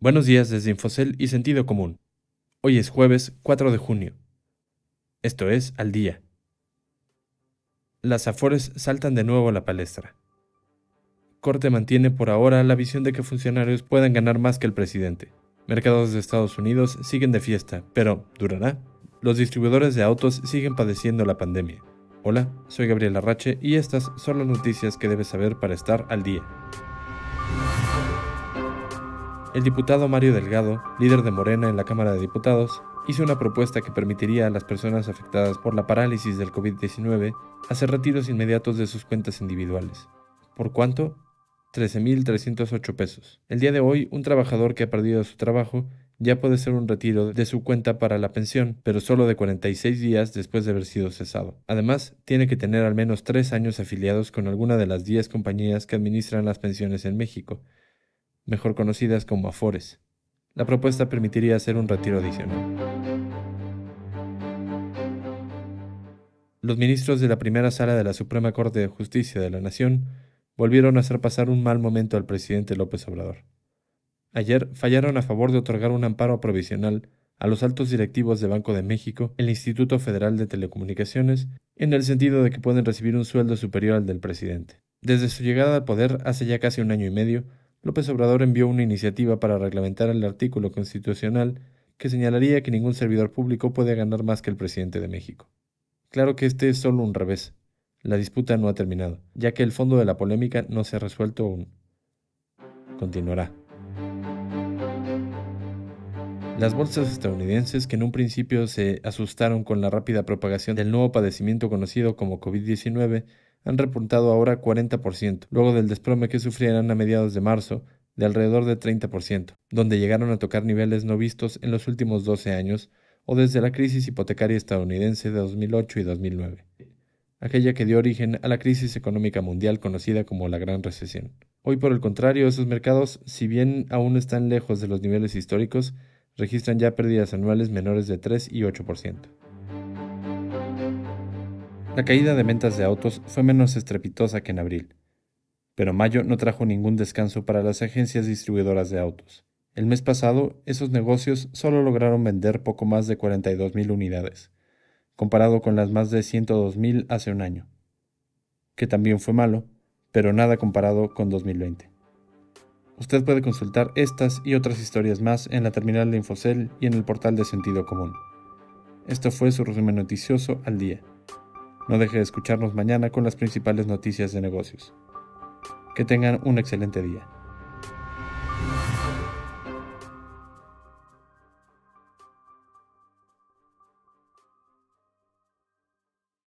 Buenos 0.00 0.26
días 0.26 0.48
desde 0.48 0.70
Infocel 0.70 1.16
y 1.18 1.26
Sentido 1.26 1.66
Común. 1.66 1.98
Hoy 2.60 2.78
es 2.78 2.88
jueves 2.88 3.32
4 3.42 3.72
de 3.72 3.78
junio. 3.78 4.12
Esto 5.22 5.50
es 5.50 5.74
Al 5.76 5.90
Día. 5.90 6.22
Las 8.00 8.28
Afores 8.28 8.70
saltan 8.76 9.16
de 9.16 9.24
nuevo 9.24 9.48
a 9.48 9.52
la 9.52 9.64
palestra. 9.64 10.14
Corte 11.40 11.68
mantiene 11.68 12.12
por 12.12 12.30
ahora 12.30 12.62
la 12.62 12.76
visión 12.76 13.02
de 13.02 13.12
que 13.12 13.24
funcionarios 13.24 13.82
puedan 13.82 14.12
ganar 14.12 14.38
más 14.38 14.60
que 14.60 14.68
el 14.68 14.72
presidente. 14.72 15.32
Mercados 15.66 16.12
de 16.12 16.20
Estados 16.20 16.58
Unidos 16.58 16.96
siguen 17.02 17.32
de 17.32 17.40
fiesta, 17.40 17.82
pero 17.92 18.24
¿durará? 18.38 18.78
Los 19.20 19.36
distribuidores 19.36 19.96
de 19.96 20.04
autos 20.04 20.42
siguen 20.44 20.76
padeciendo 20.76 21.24
la 21.24 21.38
pandemia. 21.38 21.82
Hola, 22.22 22.48
soy 22.68 22.86
Gabriel 22.86 23.16
Arrache 23.16 23.58
y 23.60 23.74
estas 23.74 24.12
son 24.16 24.38
las 24.38 24.46
noticias 24.46 24.96
que 24.96 25.08
debes 25.08 25.26
saber 25.26 25.56
para 25.56 25.74
estar 25.74 26.06
al 26.08 26.22
día. 26.22 26.44
El 29.58 29.64
diputado 29.64 30.06
Mario 30.06 30.32
Delgado, 30.32 30.80
líder 31.00 31.22
de 31.22 31.32
Morena 31.32 31.68
en 31.68 31.74
la 31.74 31.82
Cámara 31.82 32.12
de 32.12 32.20
Diputados, 32.20 32.80
hizo 33.08 33.24
una 33.24 33.40
propuesta 33.40 33.80
que 33.80 33.90
permitiría 33.90 34.46
a 34.46 34.50
las 34.50 34.62
personas 34.62 35.08
afectadas 35.08 35.58
por 35.58 35.74
la 35.74 35.84
parálisis 35.84 36.38
del 36.38 36.52
COVID-19 36.52 37.32
hacer 37.68 37.90
retiros 37.90 38.28
inmediatos 38.28 38.78
de 38.78 38.86
sus 38.86 39.04
cuentas 39.04 39.40
individuales. 39.40 40.06
¿Por 40.54 40.70
cuánto? 40.70 41.16
13.308 41.74 42.94
pesos. 42.94 43.40
El 43.48 43.58
día 43.58 43.72
de 43.72 43.80
hoy, 43.80 44.06
un 44.12 44.22
trabajador 44.22 44.76
que 44.76 44.84
ha 44.84 44.90
perdido 44.90 45.24
su 45.24 45.36
trabajo 45.36 45.88
ya 46.20 46.40
puede 46.40 46.56
ser 46.56 46.74
un 46.74 46.86
retiro 46.86 47.32
de 47.32 47.44
su 47.44 47.64
cuenta 47.64 47.98
para 47.98 48.18
la 48.18 48.30
pensión, 48.30 48.76
pero 48.84 49.00
solo 49.00 49.26
de 49.26 49.34
46 49.34 50.00
días 50.00 50.34
después 50.34 50.66
de 50.66 50.70
haber 50.70 50.84
sido 50.84 51.10
cesado. 51.10 51.58
Además, 51.66 52.14
tiene 52.24 52.46
que 52.46 52.56
tener 52.56 52.84
al 52.84 52.94
menos 52.94 53.24
tres 53.24 53.52
años 53.52 53.80
afiliados 53.80 54.30
con 54.30 54.46
alguna 54.46 54.76
de 54.76 54.86
las 54.86 55.04
10 55.04 55.28
compañías 55.28 55.84
que 55.86 55.96
administran 55.96 56.44
las 56.44 56.60
pensiones 56.60 57.04
en 57.04 57.16
México, 57.16 57.60
mejor 58.48 58.74
conocidas 58.74 59.24
como 59.24 59.48
Afores. 59.48 60.00
La 60.54 60.64
propuesta 60.64 61.08
permitiría 61.08 61.54
hacer 61.54 61.76
un 61.76 61.86
retiro 61.86 62.18
adicional. 62.18 62.76
Los 66.60 66.78
ministros 66.78 67.20
de 67.20 67.28
la 67.28 67.38
primera 67.38 67.70
sala 67.70 67.94
de 67.94 68.02
la 68.02 68.14
Suprema 68.14 68.52
Corte 68.52 68.80
de 68.80 68.88
Justicia 68.88 69.40
de 69.40 69.50
la 69.50 69.60
Nación 69.60 70.06
volvieron 70.56 70.96
a 70.96 71.00
hacer 71.00 71.20
pasar 71.20 71.50
un 71.50 71.62
mal 71.62 71.78
momento 71.78 72.16
al 72.16 72.26
presidente 72.26 72.74
López 72.74 73.06
Obrador. 73.06 73.44
Ayer 74.32 74.68
fallaron 74.74 75.16
a 75.16 75.22
favor 75.22 75.52
de 75.52 75.58
otorgar 75.58 75.92
un 75.92 76.04
amparo 76.04 76.40
provisional 76.40 77.08
a 77.38 77.46
los 77.46 77.62
altos 77.62 77.90
directivos 77.90 78.40
de 78.40 78.48
Banco 78.48 78.74
de 78.74 78.82
México, 78.82 79.32
el 79.36 79.48
Instituto 79.48 79.98
Federal 79.98 80.36
de 80.36 80.46
Telecomunicaciones, 80.46 81.48
en 81.76 81.92
el 81.92 82.02
sentido 82.02 82.42
de 82.42 82.50
que 82.50 82.60
pueden 82.60 82.84
recibir 82.84 83.14
un 83.14 83.24
sueldo 83.24 83.56
superior 83.56 83.96
al 83.96 84.06
del 84.06 84.18
presidente. 84.18 84.82
Desde 85.00 85.28
su 85.28 85.44
llegada 85.44 85.76
al 85.76 85.84
poder 85.84 86.18
hace 86.24 86.46
ya 86.46 86.58
casi 86.58 86.80
un 86.80 86.90
año 86.90 87.06
y 87.06 87.10
medio, 87.10 87.44
López 87.82 88.08
Obrador 88.08 88.42
envió 88.42 88.66
una 88.66 88.82
iniciativa 88.82 89.38
para 89.38 89.58
reglamentar 89.58 90.10
el 90.10 90.24
artículo 90.24 90.72
constitucional 90.72 91.60
que 91.96 92.08
señalaría 92.08 92.62
que 92.62 92.70
ningún 92.70 92.94
servidor 92.94 93.32
público 93.32 93.72
puede 93.72 93.94
ganar 93.94 94.22
más 94.22 94.42
que 94.42 94.50
el 94.50 94.56
presidente 94.56 95.00
de 95.00 95.08
México. 95.08 95.48
Claro 96.10 96.36
que 96.36 96.46
este 96.46 96.68
es 96.68 96.78
solo 96.78 97.02
un 97.02 97.14
revés. 97.14 97.54
La 98.02 98.16
disputa 98.16 98.56
no 98.56 98.68
ha 98.68 98.74
terminado, 98.74 99.20
ya 99.34 99.52
que 99.52 99.62
el 99.62 99.72
fondo 99.72 99.96
de 99.96 100.04
la 100.04 100.16
polémica 100.16 100.64
no 100.68 100.84
se 100.84 100.96
ha 100.96 100.98
resuelto 101.00 101.44
aún. 101.44 101.68
Continuará. 102.98 103.52
Las 106.58 106.74
bolsas 106.74 107.12
estadounidenses, 107.12 107.86
que 107.86 107.94
en 107.94 108.02
un 108.02 108.10
principio 108.10 108.66
se 108.66 109.00
asustaron 109.04 109.62
con 109.62 109.80
la 109.80 109.90
rápida 109.90 110.24
propagación 110.24 110.74
del 110.74 110.90
nuevo 110.90 111.12
padecimiento 111.12 111.68
conocido 111.70 112.16
como 112.16 112.40
COVID-19, 112.40 113.24
han 113.68 113.76
repuntado 113.76 114.32
ahora 114.32 114.62
40%, 114.62 115.46
luego 115.50 115.74
del 115.74 115.88
desplome 115.88 116.30
que 116.30 116.38
sufrieron 116.38 116.90
a 116.90 116.94
mediados 116.94 117.34
de 117.34 117.42
marzo 117.42 117.84
de 118.16 118.24
alrededor 118.24 118.64
de 118.64 118.80
30%, 118.80 119.58
donde 119.70 119.98
llegaron 119.98 120.30
a 120.30 120.38
tocar 120.38 120.64
niveles 120.64 121.04
no 121.04 121.18
vistos 121.18 121.58
en 121.60 121.70
los 121.70 121.86
últimos 121.86 122.24
12 122.24 122.52
años 122.52 122.90
o 123.26 123.36
desde 123.36 123.60
la 123.60 123.70
crisis 123.70 124.08
hipotecaria 124.08 124.56
estadounidense 124.56 125.30
de 125.30 125.38
2008 125.40 126.00
y 126.00 126.02
2009, 126.02 126.64
aquella 127.40 127.74
que 127.74 127.84
dio 127.84 127.98
origen 127.98 128.40
a 128.40 128.48
la 128.48 128.58
crisis 128.58 128.96
económica 128.96 129.42
mundial 129.42 129.80
conocida 129.80 130.24
como 130.24 130.48
la 130.48 130.56
Gran 130.56 130.82
Recesión. 130.82 131.34
Hoy, 131.60 131.76
por 131.76 131.92
el 131.92 132.00
contrario, 132.00 132.48
esos 132.48 132.66
mercados, 132.66 133.20
si 133.26 133.48
bien 133.48 133.84
aún 133.90 134.16
están 134.16 134.48
lejos 134.48 134.80
de 134.80 134.88
los 134.88 135.02
niveles 135.02 135.34
históricos, 135.34 135.92
registran 136.38 136.78
ya 136.78 136.96
pérdidas 136.96 137.34
anuales 137.34 137.68
menores 137.68 138.06
de 138.06 138.16
3 138.16 138.48
y 138.50 138.62
8%. 138.62 139.47
La 141.96 142.04
caída 142.04 142.34
de 142.34 142.42
ventas 142.42 142.76
de 142.76 142.84
autos 142.84 143.22
fue 143.26 143.42
menos 143.42 143.76
estrepitosa 143.76 144.42
que 144.42 144.52
en 144.52 144.58
abril, 144.58 144.94
pero 145.74 145.92
mayo 145.92 146.22
no 146.22 146.36
trajo 146.36 146.64
ningún 146.66 146.96
descanso 146.96 147.44
para 147.44 147.62
las 147.62 147.82
agencias 147.82 148.26
distribuidoras 148.26 148.90
de 148.90 149.00
autos. 149.00 149.44
El 149.74 149.86
mes 149.86 150.02
pasado, 150.02 150.60
esos 150.66 150.90
negocios 150.90 151.48
solo 151.52 151.82
lograron 151.82 152.24
vender 152.24 152.62
poco 152.62 152.84
más 152.84 153.06
de 153.06 153.18
42.000 153.18 153.90
unidades, 153.90 154.50
comparado 155.16 155.60
con 155.60 155.76
las 155.76 155.90
más 155.90 156.10
de 156.10 156.20
102.000 156.20 157.06
hace 157.08 157.30
un 157.30 157.42
año, 157.42 157.68
que 158.74 158.86
también 158.86 159.20
fue 159.20 159.34
malo, 159.34 159.64
pero 160.12 160.32
nada 160.32 160.56
comparado 160.56 161.14
con 161.14 161.30
2020. 161.30 161.90
Usted 162.98 163.24
puede 163.24 163.42
consultar 163.42 163.92
estas 163.94 164.42
y 164.44 164.54
otras 164.54 164.80
historias 164.80 165.20
más 165.20 165.48
en 165.52 165.62
la 165.62 165.70
terminal 165.70 166.10
de 166.10 166.16
Infocel 166.16 166.70
y 166.80 166.86
en 166.86 166.94
el 166.94 167.04
portal 167.04 167.36
de 167.36 167.44
Sentido 167.44 167.86
Común. 167.86 168.12
Esto 169.06 169.30
fue 169.30 169.52
su 169.52 169.64
resumen 169.64 169.94
noticioso 169.94 170.60
al 170.64 170.78
día. 170.78 171.00
No 171.88 171.96
deje 171.98 172.18
de 172.18 172.22
escucharnos 172.22 172.74
mañana 172.74 173.10
con 173.10 173.24
las 173.24 173.34
principales 173.34 173.86
noticias 173.86 174.32
de 174.32 174.42
negocios. 174.42 174.92
Que 175.94 176.04
tengan 176.04 176.40
un 176.44 176.58
excelente 176.58 177.02
día. 177.02 177.26